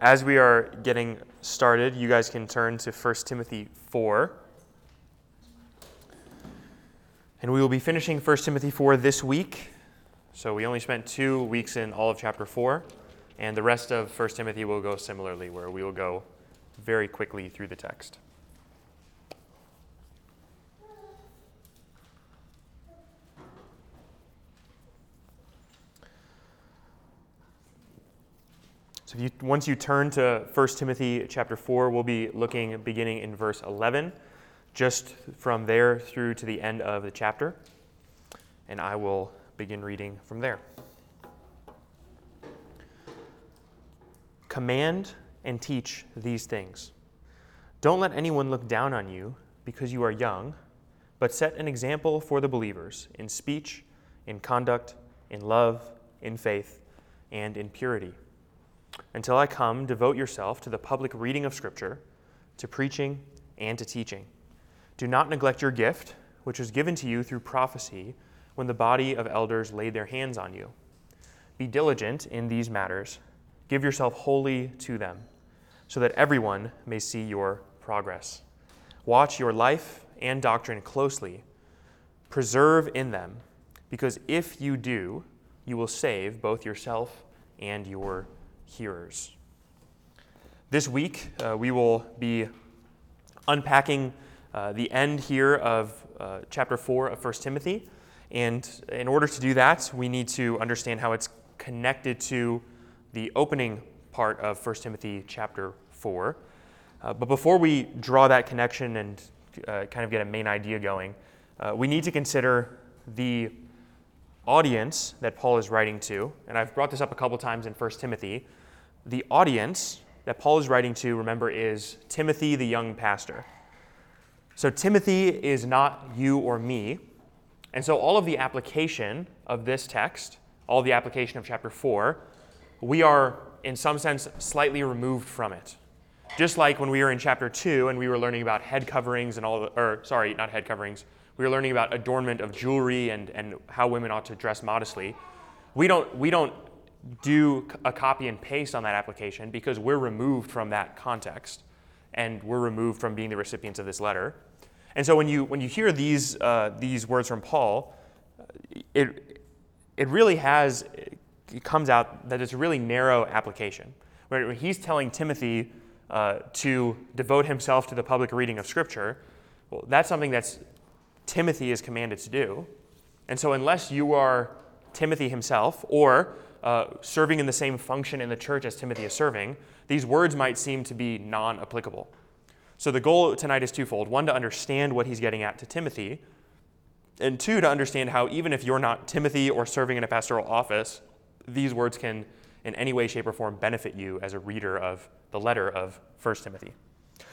as 0.00 0.24
we 0.24 0.36
are 0.36 0.74
getting 0.82 1.18
started, 1.40 1.94
you 1.94 2.08
guys 2.08 2.28
can 2.28 2.46
turn 2.46 2.78
to 2.78 2.90
1 2.90 3.14
Timothy 3.24 3.68
4. 3.88 4.32
And 7.42 7.52
we 7.52 7.60
will 7.60 7.68
be 7.68 7.78
finishing 7.78 8.20
1 8.20 8.36
Timothy 8.38 8.70
4 8.70 8.96
this 8.96 9.22
week. 9.22 9.70
So 10.32 10.54
we 10.54 10.66
only 10.66 10.80
spent 10.80 11.06
two 11.06 11.44
weeks 11.44 11.76
in 11.76 11.92
all 11.92 12.10
of 12.10 12.18
chapter 12.18 12.44
4. 12.44 12.82
And 13.38 13.56
the 13.56 13.62
rest 13.62 13.90
of 13.90 14.18
1 14.18 14.28
Timothy 14.30 14.64
will 14.64 14.80
go 14.80 14.96
similarly, 14.96 15.50
where 15.50 15.70
we 15.70 15.82
will 15.82 15.92
go 15.92 16.22
very 16.78 17.08
quickly 17.08 17.48
through 17.48 17.68
the 17.68 17.76
text. 17.76 18.18
So 29.06 29.18
you, 29.18 29.30
once 29.40 29.68
you 29.68 29.76
turn 29.76 30.10
to 30.10 30.48
1 30.52 30.68
Timothy 30.70 31.24
chapter 31.28 31.56
4, 31.56 31.90
we'll 31.90 32.02
be 32.02 32.28
looking 32.30 32.76
beginning 32.78 33.18
in 33.18 33.36
verse 33.36 33.62
11, 33.64 34.12
just 34.74 35.14
from 35.38 35.64
there 35.64 36.00
through 36.00 36.34
to 36.34 36.44
the 36.44 36.60
end 36.60 36.82
of 36.82 37.04
the 37.04 37.12
chapter. 37.12 37.54
And 38.68 38.80
I 38.80 38.96
will 38.96 39.30
begin 39.56 39.84
reading 39.84 40.18
from 40.24 40.40
there. 40.40 40.58
Command 44.48 45.12
and 45.44 45.62
teach 45.62 46.04
these 46.16 46.46
things. 46.46 46.90
Don't 47.82 48.00
let 48.00 48.12
anyone 48.12 48.50
look 48.50 48.66
down 48.66 48.92
on 48.92 49.08
you 49.08 49.36
because 49.64 49.92
you 49.92 50.02
are 50.02 50.10
young, 50.10 50.52
but 51.20 51.32
set 51.32 51.54
an 51.54 51.68
example 51.68 52.20
for 52.20 52.40
the 52.40 52.48
believers 52.48 53.06
in 53.14 53.28
speech, 53.28 53.84
in 54.26 54.40
conduct, 54.40 54.96
in 55.30 55.42
love, 55.42 55.92
in 56.22 56.36
faith, 56.36 56.80
and 57.30 57.56
in 57.56 57.68
purity. 57.68 58.12
Until 59.14 59.36
I 59.36 59.46
come, 59.46 59.86
devote 59.86 60.16
yourself 60.16 60.60
to 60.62 60.70
the 60.70 60.78
public 60.78 61.12
reading 61.14 61.44
of 61.44 61.54
Scripture, 61.54 62.00
to 62.58 62.68
preaching, 62.68 63.20
and 63.58 63.78
to 63.78 63.84
teaching. 63.84 64.26
Do 64.96 65.06
not 65.06 65.28
neglect 65.28 65.62
your 65.62 65.70
gift, 65.70 66.14
which 66.44 66.58
was 66.58 66.70
given 66.70 66.94
to 66.96 67.08
you 67.08 67.22
through 67.22 67.40
prophecy 67.40 68.14
when 68.54 68.66
the 68.66 68.74
body 68.74 69.14
of 69.14 69.26
elders 69.26 69.72
laid 69.72 69.94
their 69.94 70.06
hands 70.06 70.38
on 70.38 70.54
you. 70.54 70.70
Be 71.58 71.66
diligent 71.66 72.26
in 72.26 72.48
these 72.48 72.70
matters. 72.70 73.18
Give 73.68 73.82
yourself 73.82 74.14
wholly 74.14 74.72
to 74.78 74.98
them, 74.98 75.18
so 75.88 76.00
that 76.00 76.12
everyone 76.12 76.72
may 76.86 76.98
see 76.98 77.22
your 77.22 77.62
progress. 77.80 78.42
Watch 79.04 79.38
your 79.38 79.52
life 79.52 80.04
and 80.20 80.40
doctrine 80.42 80.80
closely. 80.82 81.44
Preserve 82.30 82.88
in 82.94 83.10
them, 83.10 83.36
because 83.90 84.18
if 84.28 84.60
you 84.60 84.76
do, 84.76 85.24
you 85.64 85.76
will 85.76 85.86
save 85.86 86.40
both 86.40 86.64
yourself 86.64 87.24
and 87.58 87.86
your 87.86 88.26
hearers. 88.66 89.32
This 90.70 90.88
week, 90.88 91.30
uh, 91.42 91.56
we 91.56 91.70
will 91.70 92.04
be 92.18 92.48
unpacking 93.48 94.12
uh, 94.52 94.72
the 94.72 94.90
end 94.90 95.20
here 95.20 95.54
of 95.54 96.04
uh, 96.20 96.40
chapter 96.50 96.76
4 96.76 97.08
of 97.08 97.24
1 97.24 97.34
Timothy. 97.34 97.88
And 98.30 98.68
in 98.90 99.08
order 99.08 99.26
to 99.26 99.40
do 99.40 99.54
that, 99.54 99.90
we 99.94 100.08
need 100.08 100.28
to 100.28 100.58
understand 100.60 101.00
how 101.00 101.12
it's 101.12 101.28
connected 101.58 102.20
to 102.20 102.60
the 103.12 103.32
opening 103.36 103.82
part 104.12 104.40
of 104.40 104.64
1 104.64 104.74
Timothy 104.76 105.24
chapter 105.26 105.72
4. 105.90 106.36
Uh, 107.02 107.14
but 107.14 107.26
before 107.26 107.58
we 107.58 107.84
draw 108.00 108.28
that 108.28 108.46
connection 108.46 108.96
and 108.96 109.22
uh, 109.68 109.84
kind 109.86 110.04
of 110.04 110.10
get 110.10 110.20
a 110.20 110.24
main 110.24 110.46
idea 110.46 110.78
going, 110.78 111.14
uh, 111.60 111.72
we 111.74 111.86
need 111.86 112.04
to 112.04 112.10
consider 112.10 112.78
the 113.14 113.50
audience 114.46 115.14
that 115.20 115.36
Paul 115.36 115.58
is 115.58 115.70
writing 115.70 115.98
to, 116.00 116.32
and 116.48 116.56
I've 116.56 116.74
brought 116.74 116.90
this 116.90 117.00
up 117.00 117.12
a 117.12 117.14
couple 117.14 117.36
times 117.38 117.66
in 117.66 117.72
1 117.72 117.90
Timothy, 117.90 118.46
the 119.04 119.24
audience 119.30 120.00
that 120.24 120.38
Paul 120.38 120.58
is 120.58 120.68
writing 120.68 120.94
to, 120.94 121.16
remember, 121.16 121.50
is 121.50 121.96
Timothy, 122.08 122.56
the 122.56 122.66
young 122.66 122.94
pastor. 122.94 123.44
So 124.56 124.70
Timothy 124.70 125.28
is 125.28 125.66
not 125.66 126.10
you 126.16 126.38
or 126.38 126.58
me. 126.58 126.98
And 127.74 127.84
so 127.84 127.96
all 127.96 128.16
of 128.16 128.24
the 128.24 128.38
application 128.38 129.28
of 129.46 129.64
this 129.64 129.86
text, 129.86 130.38
all 130.66 130.82
the 130.82 130.92
application 130.92 131.38
of 131.38 131.44
chapter 131.44 131.70
4, 131.70 132.18
we 132.80 133.02
are, 133.02 133.38
in 133.64 133.76
some 133.76 133.98
sense, 133.98 134.28
slightly 134.38 134.82
removed 134.82 135.28
from 135.28 135.52
it. 135.52 135.76
Just 136.36 136.58
like 136.58 136.80
when 136.80 136.90
we 136.90 137.02
were 137.02 137.12
in 137.12 137.18
chapter 137.18 137.48
2 137.48 137.88
and 137.88 137.98
we 137.98 138.08
were 138.08 138.18
learning 138.18 138.42
about 138.42 138.62
head 138.62 138.86
coverings 138.86 139.36
and 139.36 139.46
all, 139.46 139.60
the, 139.60 139.66
or 139.68 140.00
sorry, 140.02 140.34
not 140.34 140.50
head 140.50 140.64
coverings, 140.64 141.04
we 141.36 141.44
were 141.44 141.50
learning 141.50 141.72
about 141.72 141.92
adornment 141.92 142.40
of 142.40 142.52
jewelry 142.52 143.10
and, 143.10 143.30
and 143.30 143.54
how 143.68 143.88
women 143.88 144.10
ought 144.10 144.24
to 144.26 144.34
dress 144.34 144.62
modestly. 144.62 145.14
We 145.74 145.86
don't, 145.86 146.16
we 146.16 146.30
don't 146.30 146.52
do 147.22 147.68
a 147.84 147.92
copy 147.92 148.28
and 148.28 148.40
paste 148.40 148.74
on 148.74 148.82
that 148.84 148.94
application 148.94 149.50
because 149.50 149.78
we're 149.78 149.98
removed 149.98 150.50
from 150.50 150.70
that 150.70 150.96
context 150.96 151.62
and 152.14 152.42
we're 152.42 152.60
removed 152.60 153.00
from 153.00 153.14
being 153.14 153.28
the 153.28 153.36
recipients 153.36 153.78
of 153.78 153.86
this 153.86 154.00
letter. 154.00 154.34
And 154.94 155.04
so 155.04 155.14
when 155.14 155.28
you, 155.28 155.44
when 155.44 155.60
you 155.60 155.68
hear 155.68 155.92
these, 155.92 156.40
uh, 156.40 156.74
these 156.78 157.06
words 157.06 157.28
from 157.28 157.42
Paul, 157.42 157.94
it, 158.94 159.42
it 159.96 160.08
really 160.08 160.36
has, 160.36 160.84
it 161.52 161.62
comes 161.62 161.90
out 161.90 162.28
that 162.30 162.40
it's 162.40 162.54
a 162.54 162.56
really 162.56 162.78
narrow 162.78 163.26
application. 163.26 163.92
Where 164.28 164.52
he's 164.54 164.78
telling 164.78 165.10
Timothy 165.10 165.70
uh, 166.08 166.38
to 166.54 166.96
devote 167.14 167.46
himself 167.46 167.86
to 167.88 167.94
the 167.94 168.02
public 168.02 168.32
reading 168.32 168.58
of 168.58 168.66
Scripture, 168.66 169.18
well, 169.70 169.84
that's 169.86 170.08
something 170.08 170.30
that's 170.30 170.58
Timothy 171.26 171.70
is 171.70 171.82
commanded 171.82 172.18
to 172.20 172.30
do. 172.30 172.66
And 173.28 173.38
so, 173.38 173.52
unless 173.52 173.90
you 173.90 174.12
are 174.14 174.50
Timothy 174.92 175.28
himself 175.28 175.84
or 175.88 176.34
uh, 176.62 176.86
serving 177.00 177.38
in 177.38 177.46
the 177.46 177.52
same 177.52 177.76
function 177.76 178.20
in 178.20 178.28
the 178.28 178.36
church 178.36 178.64
as 178.64 178.76
Timothy 178.76 179.04
is 179.04 179.12
serving, 179.12 179.56
these 179.88 180.06
words 180.06 180.34
might 180.34 180.56
seem 180.56 180.84
to 180.84 180.94
be 180.94 181.18
non 181.18 181.60
applicable. 181.60 182.08
So, 182.78 182.90
the 182.90 183.00
goal 183.00 183.34
tonight 183.36 183.62
is 183.62 183.72
twofold 183.72 184.08
one, 184.08 184.26
to 184.26 184.34
understand 184.34 184.94
what 184.94 185.06
he's 185.06 185.20
getting 185.20 185.42
at 185.42 185.58
to 185.58 185.66
Timothy, 185.66 186.20
and 187.20 187.40
two, 187.40 187.60
to 187.60 187.68
understand 187.68 188.10
how, 188.10 188.28
even 188.28 188.52
if 188.52 188.64
you're 188.64 188.78
not 188.78 189.08
Timothy 189.08 189.50
or 189.50 189.66
serving 189.66 189.96
in 189.96 190.04
a 190.04 190.08
pastoral 190.08 190.46
office, 190.46 191.00
these 191.48 191.72
words 191.72 191.96
can, 191.96 192.24
in 192.64 192.74
any 192.74 192.92
way, 192.92 193.06
shape, 193.08 193.26
or 193.26 193.32
form, 193.32 193.56
benefit 193.56 193.94
you 193.94 194.20
as 194.20 194.34
a 194.34 194.38
reader 194.38 194.76
of 194.76 195.08
the 195.30 195.40
letter 195.40 195.68
of 195.68 195.98
1 196.22 196.34
Timothy. 196.36 196.72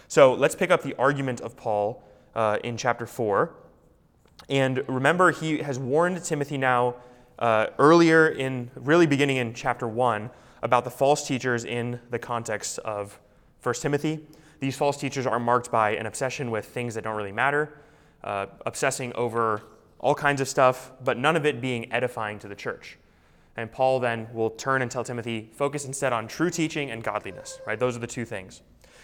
So, 0.07 0.33
let's 0.33 0.55
pick 0.55 0.71
up 0.71 0.81
the 0.81 0.95
argument 0.95 1.41
of 1.41 1.57
Paul 1.57 2.03
uh, 2.35 2.59
in 2.63 2.77
chapter 2.77 3.05
4. 3.05 3.53
And 4.49 4.83
remember, 4.87 5.31
he 5.31 5.59
has 5.59 5.79
warned 5.79 6.23
Timothy 6.23 6.57
now 6.57 6.95
uh, 7.39 7.67
earlier 7.79 8.27
in, 8.27 8.69
really 8.75 9.07
beginning 9.07 9.37
in 9.37 9.53
chapter 9.53 9.87
1, 9.87 10.29
about 10.61 10.83
the 10.83 10.91
false 10.91 11.27
teachers 11.27 11.65
in 11.65 11.99
the 12.09 12.19
context 12.19 12.79
of 12.79 13.19
1 13.61 13.75
Timothy. 13.75 14.19
These 14.59 14.77
false 14.77 14.97
teachers 14.97 15.25
are 15.25 15.39
marked 15.39 15.71
by 15.71 15.91
an 15.91 16.05
obsession 16.05 16.51
with 16.51 16.65
things 16.65 16.95
that 16.95 17.03
don't 17.03 17.15
really 17.15 17.31
matter, 17.31 17.77
uh, 18.23 18.47
obsessing 18.65 19.13
over 19.13 19.63
all 19.99 20.15
kinds 20.15 20.41
of 20.41 20.47
stuff, 20.47 20.91
but 21.03 21.17
none 21.17 21.35
of 21.35 21.45
it 21.45 21.61
being 21.61 21.91
edifying 21.91 22.39
to 22.39 22.47
the 22.47 22.55
church. 22.55 22.97
And 23.55 23.71
Paul 23.71 23.99
then 23.99 24.27
will 24.33 24.49
turn 24.49 24.81
and 24.81 24.89
tell 24.89 25.03
Timothy, 25.03 25.49
focus 25.53 25.85
instead 25.85 26.11
on 26.11 26.27
true 26.27 26.49
teaching 26.49 26.91
and 26.91 27.03
godliness, 27.03 27.59
right? 27.67 27.79
Those 27.79 27.95
are 27.95 27.99
the 27.99 28.07
two 28.07 28.25
things. 28.25 28.61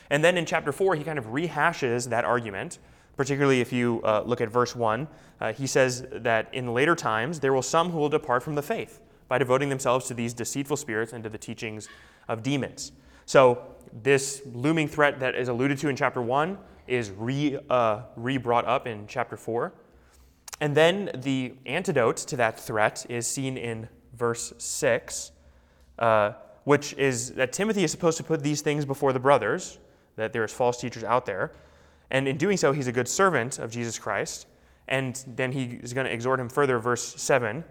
And 0.09 0.23
then 0.23 0.37
in 0.37 0.45
chapter 0.45 0.71
4, 0.71 0.95
he 0.95 1.03
kind 1.03 1.19
of 1.19 1.27
rehashes 1.27 2.09
that 2.09 2.25
argument 2.25 2.79
particularly 3.19 3.59
if 3.59 3.73
you 3.73 4.01
uh, 4.05 4.23
look 4.25 4.39
at 4.39 4.47
verse 4.47 4.73
1. 4.73 5.05
Uh, 5.41 5.51
he 5.51 5.67
says 5.67 6.05
that 6.09 6.47
in 6.53 6.73
later 6.73 6.95
times 6.95 7.41
there 7.41 7.51
will 7.51 7.61
some 7.61 7.89
who 7.89 7.97
will 7.97 8.07
depart 8.07 8.41
from 8.41 8.55
the 8.55 8.61
faith 8.61 9.01
by 9.27 9.37
devoting 9.37 9.67
themselves 9.67 10.07
to 10.07 10.13
these 10.13 10.33
deceitful 10.33 10.77
spirits 10.77 11.11
and 11.11 11.21
to 11.21 11.29
the 11.29 11.37
teachings 11.37 11.89
of 12.29 12.43
demons. 12.43 12.93
So, 13.25 13.61
this 13.91 14.41
looming 14.53 14.87
threat 14.87 15.19
that 15.19 15.35
is 15.35 15.49
alluded 15.49 15.77
to 15.79 15.89
in 15.89 15.97
chapter 15.97 16.21
1 16.21 16.57
is 16.87 17.11
re, 17.11 17.59
uh, 17.69 18.03
re 18.15 18.37
brought 18.37 18.63
up 18.63 18.87
in 18.87 19.05
chapter 19.05 19.35
4. 19.35 19.73
And 20.61 20.73
then 20.73 21.11
the 21.13 21.55
antidote 21.65 22.15
to 22.17 22.37
that 22.37 22.57
threat 22.57 23.05
is 23.09 23.27
seen 23.27 23.57
in 23.57 23.89
verse 24.13 24.53
6, 24.57 25.33
uh, 25.97 26.31
which 26.63 26.93
is 26.93 27.33
that 27.33 27.51
Timothy 27.51 27.83
is 27.83 27.91
supposed 27.91 28.15
to 28.15 28.23
put 28.23 28.43
these 28.43 28.61
things 28.61 28.85
before 28.85 29.11
the 29.11 29.19
brothers, 29.19 29.77
that 30.15 30.31
there's 30.31 30.53
false 30.53 30.79
teachers 30.79 31.03
out 31.03 31.25
there. 31.25 31.51
And 32.11 32.27
in 32.27 32.37
doing 32.37 32.57
so, 32.57 32.71
he's 32.71 32.87
a 32.87 32.91
good 32.91 33.07
servant 33.07 33.59
of 33.59 33.71
Jesus 33.71 33.99
Christ. 33.99 34.47
And 34.87 35.23
then 35.27 35.51
he 35.51 35.79
is 35.83 35.93
going 35.93 36.05
to 36.05 36.13
exhort 36.13 36.39
him 36.39 36.49
further, 36.49 36.79
verse 36.79 37.15
7 37.21 37.63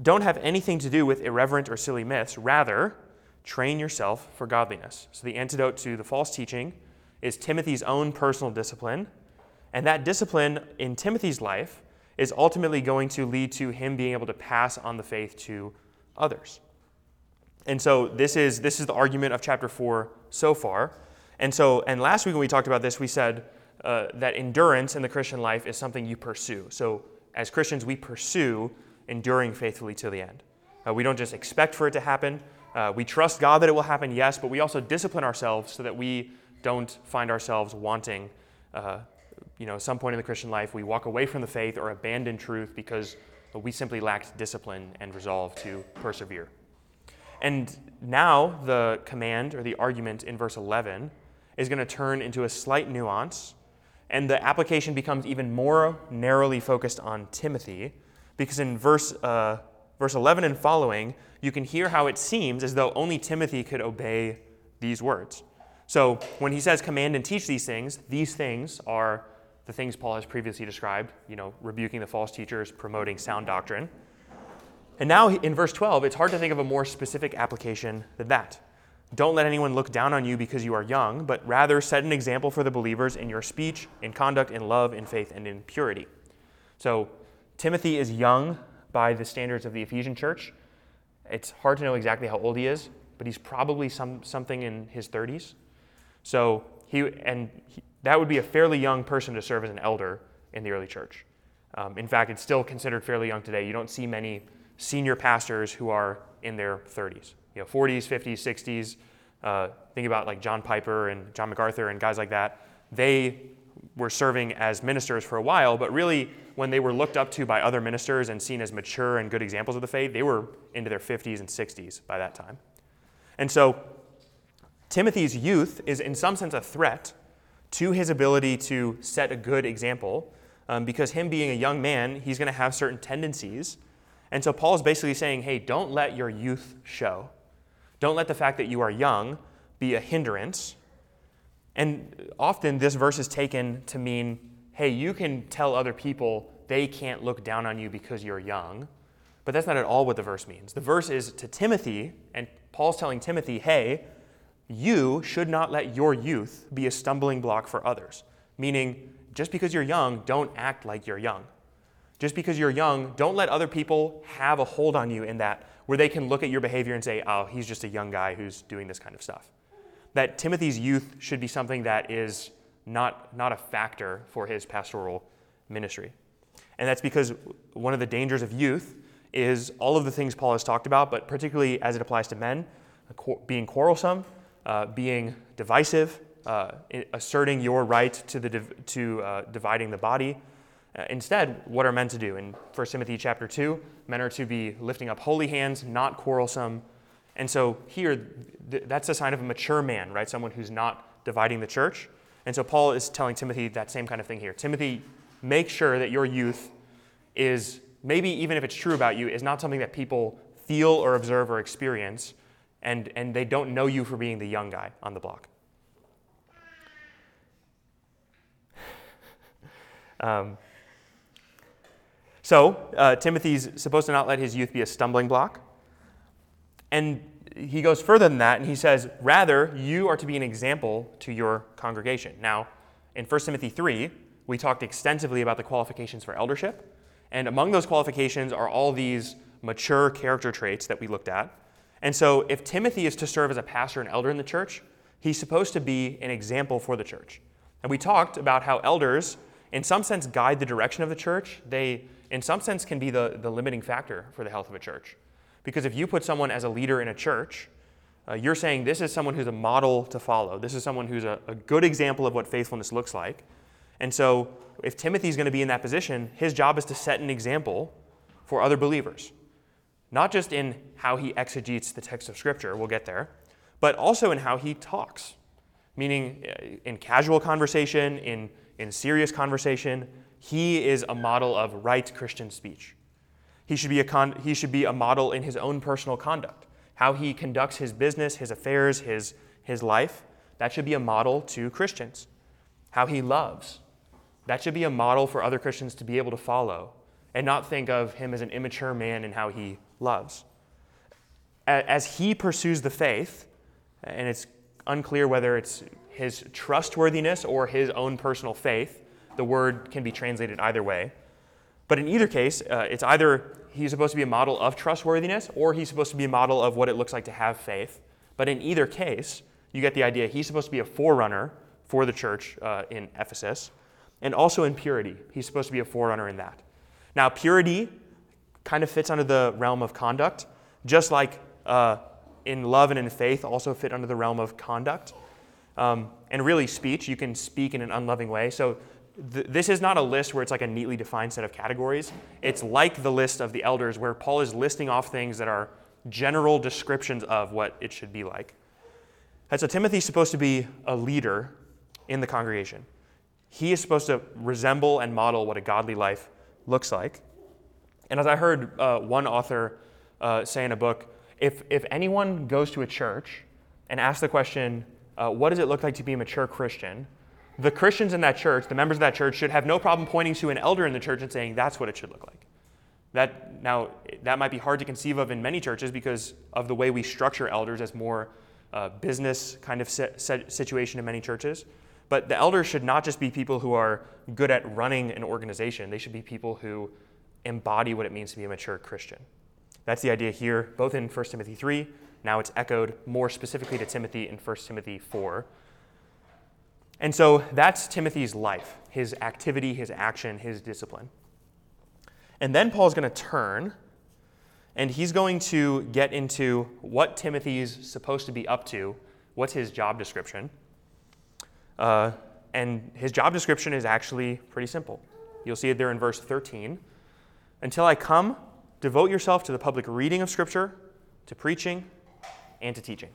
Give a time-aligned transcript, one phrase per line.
[0.00, 2.38] Don't have anything to do with irreverent or silly myths.
[2.38, 2.94] Rather,
[3.42, 5.08] train yourself for godliness.
[5.12, 6.72] So the antidote to the false teaching
[7.20, 9.08] is Timothy's own personal discipline.
[9.72, 11.82] And that discipline in Timothy's life
[12.16, 15.72] is ultimately going to lead to him being able to pass on the faith to
[16.16, 16.60] others.
[17.66, 20.92] And so this is, this is the argument of chapter 4 so far.
[21.38, 23.44] And so, and last week when we talked about this, we said
[23.84, 26.66] uh, that endurance in the Christian life is something you pursue.
[26.70, 27.02] So,
[27.34, 28.70] as Christians, we pursue
[29.08, 30.42] enduring faithfully to the end.
[30.86, 32.40] Uh, we don't just expect for it to happen,
[32.74, 35.82] Uh, we trust God that it will happen, yes, but we also discipline ourselves so
[35.84, 36.32] that we
[36.62, 38.28] don't find ourselves wanting,
[38.72, 38.98] uh,
[39.58, 41.90] you know, some point in the Christian life, we walk away from the faith or
[41.90, 43.16] abandon truth because
[43.52, 46.48] we simply lacked discipline and resolve to persevere.
[47.42, 51.12] And now the command or the argument in verse 11
[51.56, 53.54] is going to turn into a slight nuance,
[54.10, 57.92] and the application becomes even more narrowly focused on Timothy,
[58.36, 59.58] because in verse, uh,
[59.98, 63.80] verse 11 and following, you can hear how it seems as though only Timothy could
[63.80, 64.38] obey
[64.80, 65.42] these words.
[65.86, 69.24] So when he says command and teach these things, these things are
[69.66, 73.88] the things Paul has previously described, you know, rebuking the false teachers, promoting sound doctrine.
[74.98, 78.28] And now in verse 12, it's hard to think of a more specific application than
[78.28, 78.60] that.
[79.14, 82.12] Don't let anyone look down on you because you are young, but rather set an
[82.12, 85.62] example for the believers in your speech, in conduct, in love, in faith, and in
[85.62, 86.06] purity.
[86.78, 87.08] So
[87.56, 88.58] Timothy is young
[88.92, 90.52] by the standards of the Ephesian church,
[91.30, 94.88] it's hard to know exactly how old he is, but he's probably some, something in
[94.88, 95.54] his 30s.
[96.22, 99.78] So he, and he, that would be a fairly young person to serve as an
[99.78, 100.20] elder
[100.52, 101.24] in the early church.
[101.76, 103.66] Um, in fact, it's still considered fairly young today.
[103.66, 104.42] You don't see many
[104.76, 108.96] senior pastors who are in their 30s, you know, 40s, 50s, 60s.
[109.42, 112.66] Uh, think about like John Piper and John MacArthur and guys like that.
[112.90, 113.40] They
[113.96, 117.44] were serving as ministers for a while, but really when they were looked up to
[117.44, 120.48] by other ministers and seen as mature and good examples of the faith, they were
[120.74, 122.58] into their 50s and 60s by that time.
[123.38, 123.76] And so
[124.88, 127.12] Timothy's youth is, in some sense, a threat
[127.72, 130.32] to his ability to set a good example
[130.68, 133.76] um, because, him being a young man, he's going to have certain tendencies.
[134.30, 137.28] And so Paul is basically saying, hey, don't let your youth show.
[138.04, 139.38] Don't let the fact that you are young
[139.78, 140.76] be a hindrance.
[141.74, 146.86] And often this verse is taken to mean hey, you can tell other people they
[146.86, 148.88] can't look down on you because you're young.
[149.46, 150.74] But that's not at all what the verse means.
[150.74, 154.04] The verse is to Timothy, and Paul's telling Timothy, hey,
[154.68, 158.22] you should not let your youth be a stumbling block for others.
[158.58, 161.44] Meaning, just because you're young, don't act like you're young.
[162.18, 165.70] Just because you're young, don't let other people have a hold on you in that,
[165.86, 168.34] where they can look at your behavior and say, oh, he's just a young guy
[168.34, 169.48] who's doing this kind of stuff.
[170.14, 172.50] That Timothy's youth should be something that is
[172.86, 175.24] not, not a factor for his pastoral
[175.68, 176.12] ministry.
[176.78, 177.34] And that's because
[177.72, 178.96] one of the dangers of youth
[179.32, 182.36] is all of the things Paul has talked about, but particularly as it applies to
[182.36, 182.66] men
[183.46, 184.24] being quarrelsome,
[184.64, 186.72] uh, being divisive, uh,
[187.12, 190.36] asserting your right to, the div- to uh, dividing the body.
[190.96, 192.36] Uh, instead, what are men to do?
[192.36, 196.82] In 1 Timothy chapter 2, men are to be lifting up holy hands, not quarrelsome.
[197.36, 198.28] And so here,
[198.70, 200.28] th- that's a sign of a mature man, right?
[200.28, 202.08] Someone who's not dividing the church.
[202.46, 204.52] And so Paul is telling Timothy that same kind of thing here.
[204.52, 205.02] Timothy,
[205.42, 206.70] make sure that your youth
[207.34, 211.16] is, maybe even if it's true about you, is not something that people feel or
[211.16, 212.34] observe or experience,
[212.82, 215.48] and, and they don't know you for being the young guy on the block.
[220.20, 220.56] um,
[222.44, 225.60] so, uh, Timothy's supposed to not let his youth be a stumbling block.
[226.90, 227.22] And
[227.56, 231.10] he goes further than that and he says, Rather, you are to be an example
[231.20, 232.34] to your congregation.
[232.42, 232.68] Now,
[233.16, 234.10] in 1 Timothy 3,
[234.46, 236.94] we talked extensively about the qualifications for eldership.
[237.32, 241.50] And among those qualifications are all these mature character traits that we looked at.
[242.02, 244.82] And so, if Timothy is to serve as a pastor and elder in the church,
[245.18, 247.40] he's supposed to be an example for the church.
[247.82, 249.38] And we talked about how elders,
[249.72, 251.62] in some sense, guide the direction of the church.
[251.66, 252.04] They,
[252.34, 255.16] in some sense, can be the, the limiting factor for the health of a church.
[255.62, 257.68] Because if you put someone as a leader in a church,
[258.28, 260.58] uh, you're saying this is someone who's a model to follow.
[260.58, 263.44] This is someone who's a, a good example of what faithfulness looks like.
[264.00, 264.48] And so,
[264.82, 267.94] if Timothy's going to be in that position, his job is to set an example
[268.44, 269.30] for other believers.
[270.10, 273.30] Not just in how he exegetes the text of Scripture, we'll get there,
[273.78, 275.34] but also in how he talks.
[275.96, 278.50] Meaning, uh, in casual conversation, in,
[278.80, 280.08] in serious conversation,
[280.44, 282.94] he is a model of right Christian speech.
[283.64, 286.66] He should, be a con- he should be a model in his own personal conduct.
[286.96, 289.32] How he conducts his business, his affairs, his,
[289.62, 290.22] his life,
[290.58, 292.26] that should be a model to Christians.
[292.90, 293.80] How he loves,
[294.46, 296.92] that should be a model for other Christians to be able to follow
[297.32, 300.44] and not think of him as an immature man in how he loves.
[301.66, 303.46] As he pursues the faith,
[304.02, 304.46] and it's
[304.86, 309.03] unclear whether it's his trustworthiness or his own personal faith,
[309.36, 311.12] the word can be translated either way.
[311.88, 315.50] But in either case, uh, it's either he's supposed to be a model of trustworthiness
[315.54, 318.00] or he's supposed to be a model of what it looks like to have faith.
[318.36, 321.52] But in either case, you get the idea he's supposed to be a forerunner
[321.84, 323.70] for the church uh, in Ephesus.
[324.22, 326.60] And also in purity, he's supposed to be a forerunner in that.
[327.14, 327.88] Now, purity
[328.64, 330.46] kind of fits under the realm of conduct,
[330.86, 331.98] just like uh,
[332.44, 335.12] in love and in faith also fit under the realm of conduct.
[335.76, 338.50] Um, and really, speech, you can speak in an unloving way.
[338.50, 338.76] So,
[339.32, 342.12] th- this is not a list where it's like a neatly defined set of categories.
[342.42, 345.68] It's like the list of the elders, where Paul is listing off things that are
[346.08, 348.54] general descriptions of what it should be like.
[349.50, 351.54] And so, Timothy's supposed to be a leader
[352.08, 352.84] in the congregation.
[353.48, 356.28] He is supposed to resemble and model what a godly life
[356.66, 357.20] looks like.
[358.10, 359.78] And as I heard uh, one author
[360.20, 361.06] uh, say in a book,
[361.38, 363.44] if, if anyone goes to a church
[363.88, 364.84] and asks the question,
[365.16, 367.06] uh, what does it look like to be a mature Christian?
[367.58, 370.34] The Christians in that church, the members of that church, should have no problem pointing
[370.34, 372.46] to an elder in the church and saying, that's what it should look like.
[373.12, 373.90] That, now,
[374.24, 377.02] that might be hard to conceive of in many churches because of the way we
[377.02, 378.28] structure elders as more
[378.72, 381.64] uh, business kind of situation in many churches.
[382.08, 384.02] But the elders should not just be people who are
[384.34, 386.90] good at running an organization, they should be people who
[387.44, 389.18] embody what it means to be a mature Christian.
[389.84, 391.86] That's the idea here, both in 1 Timothy 3,
[392.24, 395.44] now it's echoed more specifically to Timothy in 1 Timothy 4.
[397.04, 401.10] And so that's Timothy's life, his activity, his action, his discipline.
[402.40, 403.74] And then Paul's going to turn
[404.74, 408.96] and he's going to get into what Timothy's supposed to be up to,
[409.34, 410.48] what's his job description.
[411.78, 412.12] Uh,
[412.54, 414.98] and his job description is actually pretty simple.
[415.44, 416.78] You'll see it there in verse 13.
[417.60, 418.34] Until I come,
[418.80, 420.74] devote yourself to the public reading of Scripture,
[421.26, 421.84] to preaching,
[422.62, 423.10] and to teaching.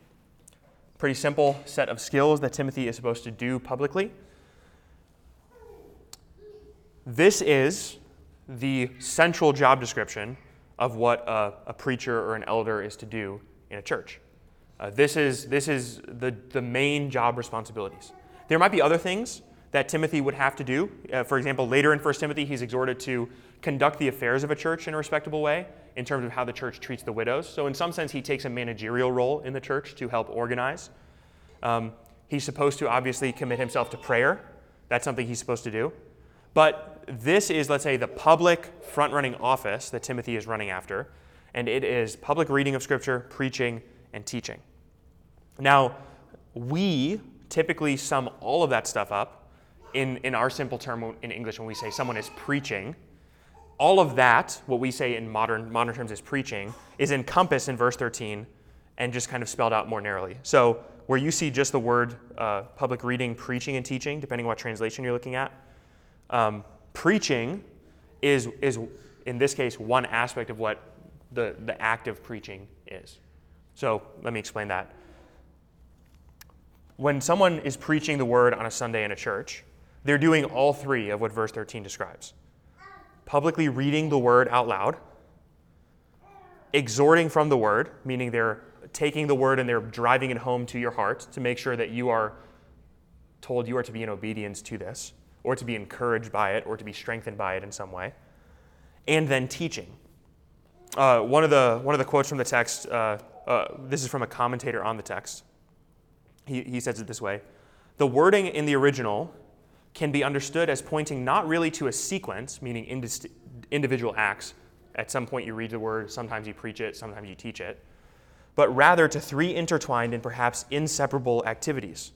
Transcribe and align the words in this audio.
Pretty 1.00 1.15
simple 1.15 1.58
set 1.63 1.88
of 1.88 2.01
skills 2.01 2.41
that 2.41 2.51
Timothy 2.51 2.89
is 2.89 2.96
supposed 2.98 3.24
to 3.24 3.32
do 3.32 3.58
publicly. 3.58 4.12
This 7.06 7.41
is 7.41 8.00
the 8.50 8.91
central 9.00 9.53
job 9.53 9.79
description 9.79 10.36
of 10.77 10.98
what 10.98 11.25
a, 11.25 11.53
a 11.68 11.74
preacher 11.74 12.20
or 12.20 12.36
an 12.36 12.44
elder 12.48 12.82
is 12.82 12.98
to 12.98 13.06
do 13.06 13.39
in 13.70 13.79
a 13.79 13.82
church. 13.82 14.20
Uh, 14.77 14.89
this 14.89 15.15
is, 15.15 15.46
this 15.46 15.70
is 15.70 16.01
the, 16.06 16.36
the 16.50 16.62
main 16.62 17.10
job 17.10 17.38
responsibilities. 17.38 18.12
There 18.50 18.60
might 18.60 18.74
be 18.74 18.82
other 18.82 18.98
things 18.98 19.41
that 19.72 19.88
Timothy 19.88 20.20
would 20.20 20.34
have 20.34 20.58
to 20.58 20.65
do. 20.65 20.91
Uh, 21.13 21.24
for 21.24 21.38
example, 21.38 21.65
later 21.65 21.94
in 21.94 22.00
1 22.00 22.13
Timothy, 22.15 22.44
he's 22.44 22.62
exhorted 22.62 23.00
to 23.01 23.29
conduct 23.62 24.00
the 24.00 24.10
affairs 24.10 24.44
of 24.44 24.51
a 24.51 24.56
church 24.56 24.89
in 24.89 24.94
a 24.94 24.98
respectable 24.98 25.41
way 25.41 25.65
in 26.00 26.06
terms 26.06 26.24
of 26.24 26.32
how 26.32 26.46
the 26.46 26.53
church 26.53 26.79
treats 26.79 27.03
the 27.03 27.12
widows. 27.12 27.48
So, 27.48 27.68
in 27.68 27.74
some 27.74 27.91
sense, 27.91 28.10
he 28.13 28.22
takes 28.22 28.46
a 28.46 28.50
managerial 28.50 29.12
role 29.12 29.41
in 29.41 29.51
the 29.51 29.60
church 29.60 29.96
to 29.96 30.08
help 30.08 30.29
organize. 30.29 30.89
Um, 31.62 31.91
he's 32.29 32.46
supposed 32.46 32.79
to 32.79 32.88
obviously 32.88 33.34
commit 33.34 33.60
himself 33.60 33.89
to 33.89 33.98
prayer. 33.98 34.41
That's 34.88 35.03
something 35.03 35.27
he's 35.27 35.39
supposed 35.39 35.65
to 35.65 35.72
do. 35.72 35.91
But 36.53 37.03
this 37.06 37.50
is, 37.50 37.70
let's 37.70 37.84
say, 37.84 37.98
the 37.98 38.08
public 38.08 38.72
front 38.82 39.12
running 39.12 39.36
office 39.36 39.89
that 39.89 40.01
Timothy 40.01 40.38
is 40.38 40.48
running 40.48 40.70
after, 40.70 41.10
and 41.53 41.68
it 41.68 41.84
is 41.84 42.15
public 42.15 42.48
reading 42.48 42.75
of 42.75 42.82
Scripture, 42.82 43.27
preaching, 43.29 43.82
and 44.13 44.25
teaching. 44.25 44.62
Now, 45.60 45.98
we 46.53 47.20
typically 47.50 47.98
sum 47.98 48.29
all 48.39 48.63
of 48.63 48.70
that 48.70 48.88
stuff 48.88 49.12
up 49.12 49.50
in, 49.94 50.15
in 50.24 50.34
our 50.34 50.50
simple 50.50 50.77
term 50.77 51.18
in 51.22 51.32
English 51.32 51.60
when 51.60 51.68
we 51.68 51.74
say 51.74 51.89
someone 51.89 52.15
is 52.15 52.29
preaching. 52.38 52.96
All 53.79 54.00
of 54.00 54.17
that, 54.17 54.62
what 54.65 54.79
we 54.79 54.91
say 54.91 55.15
in 55.15 55.29
modern, 55.29 55.71
modern 55.71 55.95
terms 55.95 56.12
is 56.12 56.21
preaching, 56.21 56.74
is 56.98 57.12
encompassed 57.12 57.69
in 57.69 57.77
verse 57.77 57.95
13 57.95 58.45
and 58.98 59.13
just 59.13 59.29
kind 59.29 59.41
of 59.41 59.48
spelled 59.48 59.71
out 59.71 59.88
more 59.88 60.01
narrowly. 60.01 60.38
So, 60.43 60.83
where 61.07 61.17
you 61.17 61.31
see 61.31 61.50
just 61.50 61.71
the 61.71 61.79
word 61.79 62.15
uh, 62.38 62.63
public 62.75 63.03
reading, 63.03 63.33
preaching, 63.33 63.77
and 63.77 63.86
teaching, 63.86 64.19
depending 64.19 64.45
on 64.45 64.50
what 64.50 64.57
translation 64.59 65.03
you're 65.03 65.13
looking 65.13 65.33
at, 65.33 65.51
um, 66.29 66.63
preaching 66.93 67.63
is, 68.21 68.48
is, 68.62 68.77
in 69.25 69.39
this 69.39 69.55
case, 69.55 69.79
one 69.79 70.05
aspect 70.05 70.51
of 70.51 70.59
what 70.59 70.83
the, 71.31 71.55
the 71.65 71.81
act 71.81 72.07
of 72.07 72.21
preaching 72.21 72.67
is. 72.86 73.17
So, 73.74 74.03
let 74.21 74.33
me 74.33 74.39
explain 74.39 74.67
that 74.67 74.93
when 77.00 77.21
someone 77.21 77.59
is 77.59 77.77
preaching 77.77 78.17
the 78.17 78.25
word 78.25 78.53
on 78.53 78.65
a 78.65 78.71
Sunday 78.71 79.05
in 79.05 79.12
a 79.13 79.15
church, 79.15 79.63
they're 80.03 80.17
doing 80.17 80.43
all 80.43 80.74
three 80.74 81.12
of 81.12 81.21
what 81.21 81.31
verse 81.31 81.50
13 81.50 81.81
describes 81.81 82.33
publicly 83.29 83.69
reading 83.69 84.09
the 84.09 84.17
word 84.17 84.48
out 84.50 84.67
loud, 84.67 84.98
exhorting 86.74 87.29
from 87.29 87.48
the 87.48 87.57
word, 87.57 87.91
meaning 88.03 88.31
they're 88.31 88.63
taking 88.91 89.27
the 89.27 89.36
word 89.36 89.59
and 89.59 89.69
they're 89.69 89.79
driving 89.79 90.31
it 90.31 90.38
home 90.38 90.65
to 90.65 90.79
your 90.79 90.89
heart 90.89 91.27
to 91.31 91.39
make 91.39 91.59
sure 91.59 91.75
that 91.75 91.91
you 91.91 92.09
are 92.09 92.33
told 93.39 93.67
you 93.67 93.77
are 93.77 93.83
to 93.83 93.91
be 93.91 94.01
in 94.01 94.09
obedience 94.09 94.63
to 94.63 94.79
this, 94.79 95.13
or 95.43 95.55
to 95.55 95.63
be 95.63 95.75
encouraged 95.75 96.31
by 96.31 96.53
it, 96.53 96.63
or 96.65 96.75
to 96.75 96.83
be 96.83 96.91
strengthened 96.91 97.38
by 97.38 97.53
it 97.53 97.63
in 97.63 97.71
some 97.71 97.91
way, 97.91 98.15
and 99.07 99.27
then 99.27 99.48
teaching. 99.48 99.86
Uh, 100.98 101.19
one, 101.19 101.43
of 101.43 101.51
the, 101.51 101.79
one 101.83 101.93
of 101.93 102.00
the 102.00 102.05
quotes 102.05 102.27
from 102.27 102.39
the 102.39 102.43
text, 102.43 102.88
uh, 102.88 103.19
uh, 103.45 103.67
this 103.83 104.01
is 104.01 104.09
from 104.09 104.24
a 104.24 104.27
commentator 104.27 104.83
on 104.83 104.98
the 104.98 105.03
text 105.03 105.43
he, 106.48 106.63
he 106.63 106.79
says 106.79 107.00
it 107.00 107.07
this 107.07 107.21
way 107.21 107.41
The 107.98 108.07
wording 108.07 108.48
in 108.48 108.65
the 108.65 108.75
original 108.75 109.33
can 110.00 110.13
be 110.13 110.24
understood 110.24 110.70
as 110.70 110.82
pointing 110.82 111.25
not 111.25 111.46
really 111.46 111.70
to 111.70 111.88
a 111.88 111.91
sequence, 111.91 112.62
meaning 112.62 112.86
individual 113.70 114.13
acts. 114.15 114.53
At 114.96 115.12
some 115.12 115.27
point, 115.27 115.46
you 115.46 115.53
read 115.53 115.72
the 115.72 115.79
word, 115.79 116.10
sometimes 116.10 116.48
you 116.48 116.53
preach 116.53 116.79
it, 116.79 116.96
sometimes 116.96 117.27
you 117.27 117.36
teach 117.36 117.60
it, 117.60 117.84
but 118.56 118.74
rather 118.74 119.10
to 119.10 119.20
three 119.20 119.53
intertwined 119.53 120.13
and 120.13 120.24
perhaps 120.24 120.63
inseparable 120.72 121.44
activities. 121.46 122.13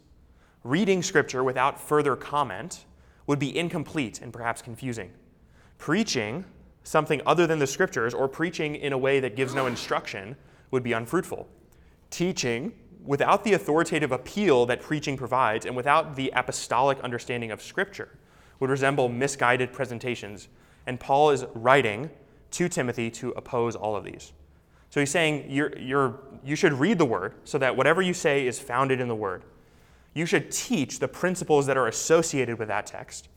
Reading 0.63 1.03
scripture 1.03 1.43
without 1.43 1.77
further 1.77 2.15
comment 2.15 2.85
would 3.27 3.37
be 3.37 3.55
incomplete 3.57 4.21
and 4.21 4.31
perhaps 4.31 4.61
confusing. 4.61 5.11
Preaching 5.77 6.45
something 6.83 7.21
other 7.25 7.45
than 7.45 7.59
the 7.59 7.67
scriptures 7.67 8.13
or 8.13 8.29
preaching 8.29 8.75
in 8.77 8.93
a 8.93 8.97
way 8.97 9.19
that 9.19 9.35
gives 9.35 9.53
no 9.53 9.67
instruction 9.67 10.37
would 10.71 10.83
be 10.83 10.93
unfruitful. 10.93 11.49
Teaching 12.11 12.71
without 13.05 13.43
the 13.43 13.53
authoritative 13.53 14.11
appeal 14.11 14.65
that 14.65 14.81
preaching 14.81 15.17
provides 15.17 15.65
and 15.65 15.75
without 15.75 16.15
the 16.15 16.31
apostolic 16.35 16.99
understanding 17.01 17.51
of 17.51 17.61
Scripture, 17.61 18.09
would 18.59 18.69
resemble 18.69 19.09
misguided 19.09 19.73
presentations. 19.73 20.47
And 20.87 20.99
Paul 20.99 21.31
is 21.31 21.45
writing 21.53 22.09
to 22.51 22.69
Timothy 22.69 23.09
to 23.11 23.31
oppose 23.31 23.75
all 23.75 23.95
of 23.95 24.03
these. 24.03 24.31
So 24.89 24.99
he's 24.99 25.09
saying 25.09 25.45
you're, 25.49 25.77
you're, 25.77 26.19
you 26.43 26.55
should 26.55 26.73
read 26.73 26.97
the 26.97 27.05
Word 27.05 27.33
so 27.43 27.57
that 27.57 27.75
whatever 27.75 28.01
you 28.01 28.13
say 28.13 28.45
is 28.45 28.59
founded 28.59 29.01
in 29.01 29.07
the 29.07 29.15
Word. 29.15 29.43
You 30.13 30.25
should 30.25 30.51
teach 30.51 30.99
the 30.99 31.07
principles 31.07 31.65
that 31.65 31.77
are 31.77 31.87
associated 31.87 32.59
with 32.59 32.67
that 32.67 32.85
text. 32.85 33.29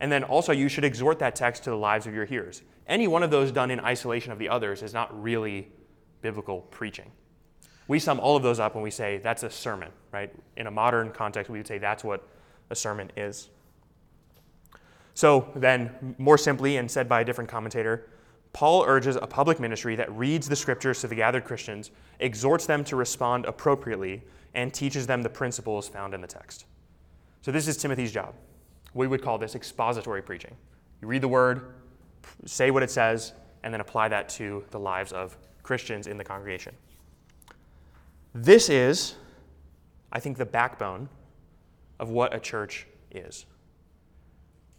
And 0.00 0.10
then 0.10 0.24
also, 0.24 0.52
you 0.52 0.68
should 0.68 0.84
exhort 0.84 1.18
that 1.18 1.36
text 1.36 1.64
to 1.64 1.70
the 1.70 1.76
lives 1.76 2.06
of 2.06 2.14
your 2.14 2.24
hearers. 2.24 2.62
Any 2.86 3.06
one 3.06 3.22
of 3.22 3.30
those 3.30 3.52
done 3.52 3.70
in 3.70 3.80
isolation 3.80 4.32
of 4.32 4.38
the 4.38 4.48
others 4.48 4.82
is 4.82 4.92
not 4.92 5.22
really 5.22 5.68
biblical 6.22 6.62
preaching. 6.62 7.10
We 7.86 7.98
sum 7.98 8.18
all 8.18 8.36
of 8.36 8.42
those 8.42 8.60
up 8.60 8.74
and 8.74 8.82
we 8.82 8.90
say 8.90 9.18
that's 9.18 9.42
a 9.42 9.50
sermon, 9.50 9.90
right? 10.12 10.32
In 10.56 10.66
a 10.66 10.70
modern 10.70 11.10
context, 11.10 11.50
we 11.50 11.58
would 11.58 11.66
say 11.66 11.78
that's 11.78 12.02
what 12.02 12.26
a 12.70 12.74
sermon 12.74 13.10
is. 13.16 13.50
So 15.14 15.48
then, 15.54 16.16
more 16.18 16.38
simply, 16.38 16.76
and 16.76 16.90
said 16.90 17.08
by 17.08 17.20
a 17.20 17.24
different 17.24 17.48
commentator, 17.48 18.08
Paul 18.52 18.84
urges 18.86 19.16
a 19.16 19.26
public 19.26 19.60
ministry 19.60 19.96
that 19.96 20.10
reads 20.16 20.48
the 20.48 20.56
scriptures 20.56 21.00
to 21.00 21.08
the 21.08 21.14
gathered 21.14 21.44
Christians, 21.44 21.90
exhorts 22.20 22.66
them 22.66 22.84
to 22.84 22.96
respond 22.96 23.44
appropriately, 23.46 24.22
and 24.54 24.72
teaches 24.72 25.06
them 25.06 25.22
the 25.22 25.28
principles 25.28 25.88
found 25.88 26.14
in 26.14 26.20
the 26.20 26.26
text. 26.26 26.66
So, 27.42 27.52
this 27.52 27.68
is 27.68 27.76
Timothy's 27.76 28.12
job. 28.12 28.34
We 28.92 29.06
would 29.06 29.22
call 29.22 29.38
this 29.38 29.54
expository 29.54 30.22
preaching. 30.22 30.56
You 31.02 31.08
read 31.08 31.22
the 31.22 31.28
word, 31.28 31.74
say 32.46 32.70
what 32.70 32.82
it 32.82 32.90
says, 32.90 33.34
and 33.62 33.72
then 33.72 33.80
apply 33.80 34.08
that 34.08 34.28
to 34.30 34.64
the 34.70 34.78
lives 34.78 35.12
of 35.12 35.36
Christians 35.62 36.06
in 36.06 36.16
the 36.16 36.24
congregation. 36.24 36.74
This 38.34 38.68
is, 38.68 39.14
I 40.10 40.18
think, 40.18 40.38
the 40.38 40.44
backbone 40.44 41.08
of 42.00 42.10
what 42.10 42.34
a 42.34 42.40
church 42.40 42.86
is. 43.12 43.46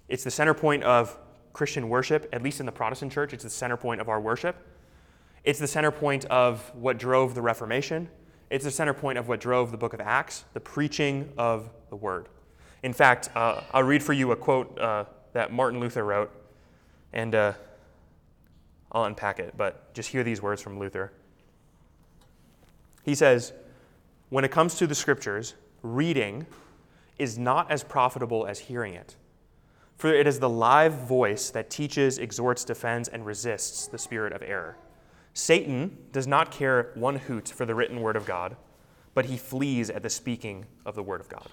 It's 0.10 0.26
the 0.26 0.32
center 0.32 0.54
point 0.54 0.84
of 0.84 1.18
Christian 1.54 1.88
worship, 1.88 2.28
at 2.34 2.44
least 2.44 2.60
in 2.60 2.66
the 2.66 2.72
Protestant 2.72 3.14
church, 3.14 3.34
it's 3.34 3.46
the 3.46 3.50
center 3.50 3.78
point 3.78 4.02
of 4.02 4.10
our 4.10 4.20
worship. 4.20 4.58
It's 5.46 5.58
the 5.58 5.68
center 5.68 5.90
point 5.90 6.26
of 6.26 6.70
what 6.76 6.98
drove 6.98 7.34
the 7.34 7.42
Reformation. 7.42 8.10
it's 8.50 8.66
the 8.66 8.72
center 8.72 8.94
point 8.94 9.18
of 9.18 9.28
what 9.28 9.40
drove 9.40 9.72
the 9.72 9.78
book 9.78 9.94
of 9.94 10.02
Acts, 10.02 10.44
the 10.54 10.60
preaching 10.60 11.32
of 11.38 11.70
the 11.90 11.96
word. 11.96 12.28
In 12.84 12.94
fact, 12.94 13.30
uh, 13.36 13.62
I'll 13.74 13.84
read 13.84 14.04
for 14.04 14.14
you 14.14 14.32
a 14.32 14.36
quote 14.36 14.78
uh, 14.78 15.06
that 15.34 15.52
Martin 15.52 15.80
Luther 15.80 16.04
wrote, 16.04 16.32
and 17.14 17.34
uh, 17.34 17.54
I'll 18.92 19.06
unpack 19.06 19.40
it, 19.40 19.56
but 19.58 19.94
just 19.94 20.10
hear 20.10 20.24
these 20.24 20.42
words 20.42 20.62
from 20.62 20.78
Luther. 20.78 21.12
He 23.06 23.14
says, 23.14 23.54
When 24.30 24.44
it 24.44 24.52
comes 24.52 24.76
to 24.76 24.88
the 24.88 24.96
scriptures, 24.96 25.54
reading 25.84 26.48
is 27.20 27.38
not 27.38 27.72
as 27.72 27.84
profitable 27.84 28.48
as 28.48 28.60
hearing 28.60 28.96
it. 28.96 29.16
For 29.96 30.14
it 30.14 30.28
is 30.28 30.40
the 30.40 30.50
live 30.50 30.94
voice 30.94 31.52
that 31.52 31.70
teaches, 31.70 32.18
exhorts, 32.18 32.66
defends, 32.66 33.08
and 33.08 33.26
resists 33.26 33.88
the 33.88 33.98
spirit 33.98 34.34
of 34.34 34.42
error. 34.42 34.76
Satan 35.34 35.98
does 36.12 36.28
not 36.28 36.52
care 36.52 36.92
one 36.96 37.16
hoot 37.16 37.48
for 37.48 37.66
the 37.66 37.76
written 37.76 38.02
word 38.02 38.16
of 38.16 38.26
God, 38.26 38.58
but 39.14 39.26
he 39.26 39.38
flees 39.38 39.90
at 39.90 40.02
the 40.02 40.10
speaking 40.10 40.66
of 40.86 40.96
the 40.96 41.04
word 41.04 41.22
of 41.22 41.30
God. 41.30 41.48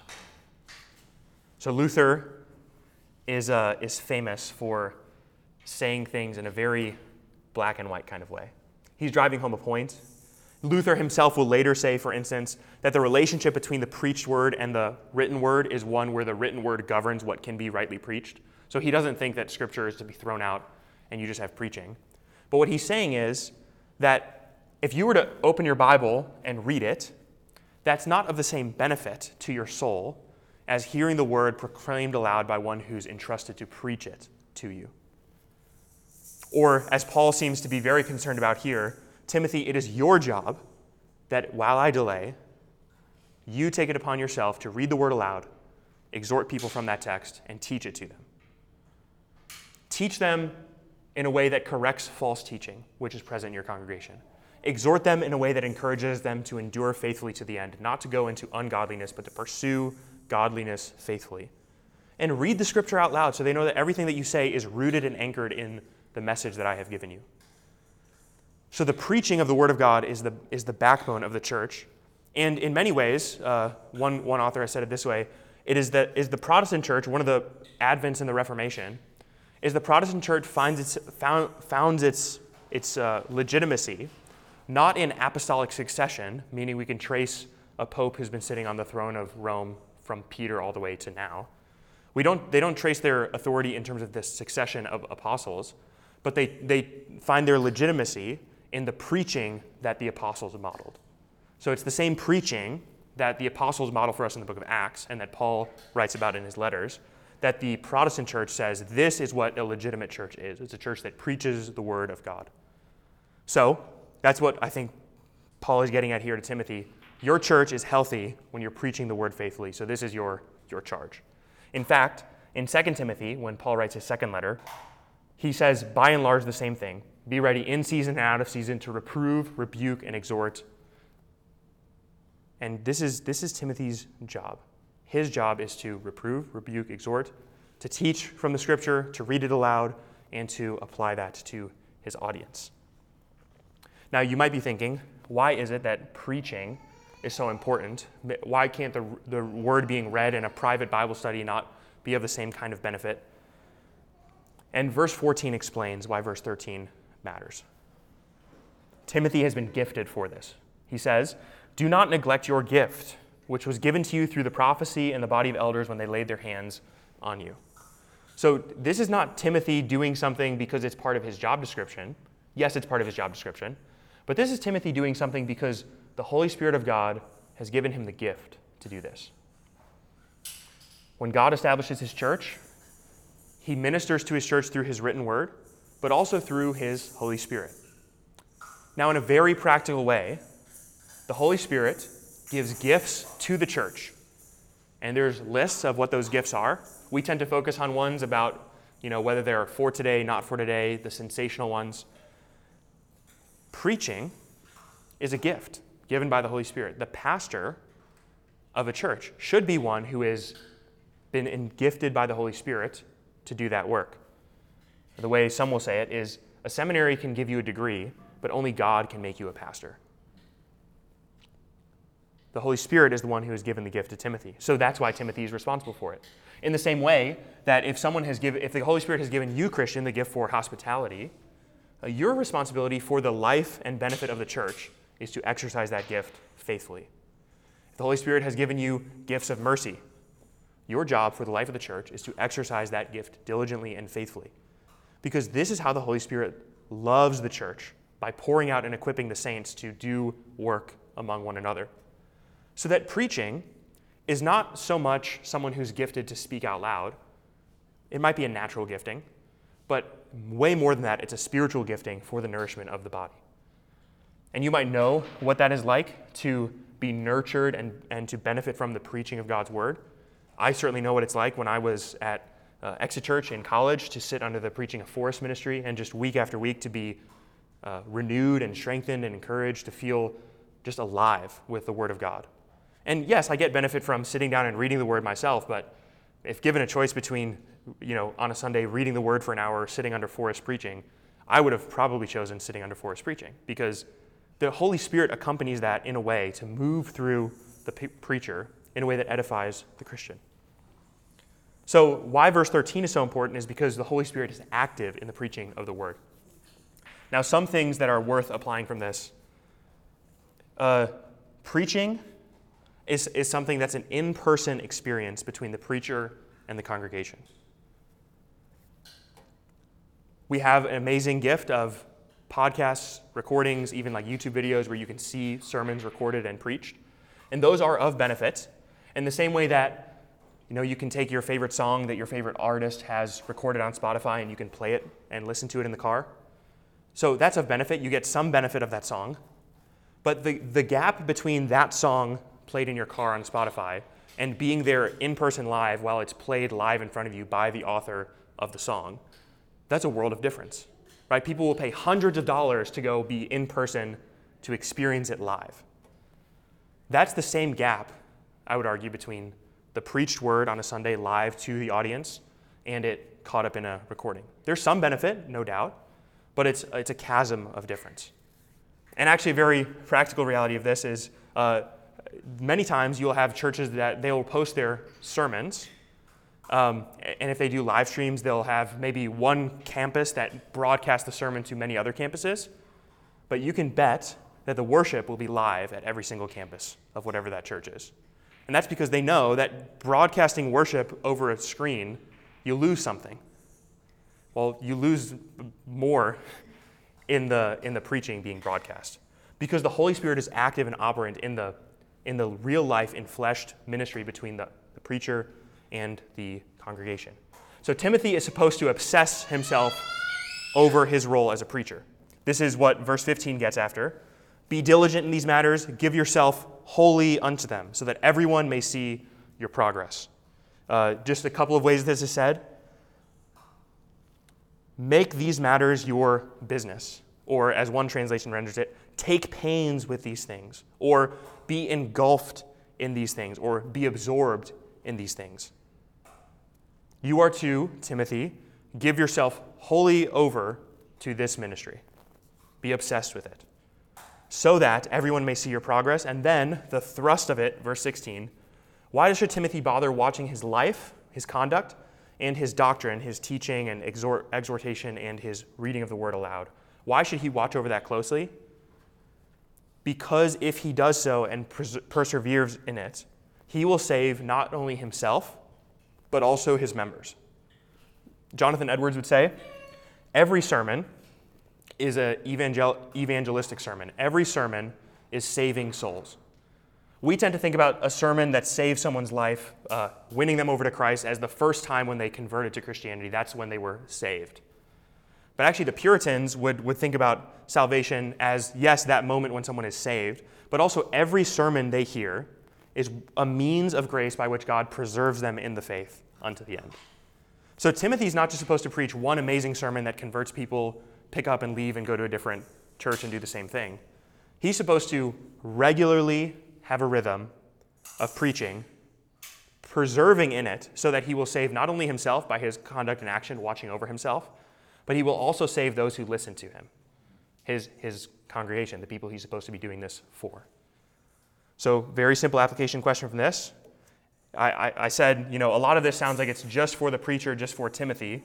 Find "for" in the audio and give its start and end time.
4.49-4.95, 11.97-12.13, 104.11-104.25, 160.07-160.27, 199.65-199.91, 200.43-200.57, 225.93-226.13, 230.31-230.47, 232.99-233.21, 241.33-241.45, 262.21-262.41, 289.43-289.53, 520.31-520.67, 526.95-527.09, 527.73-527.89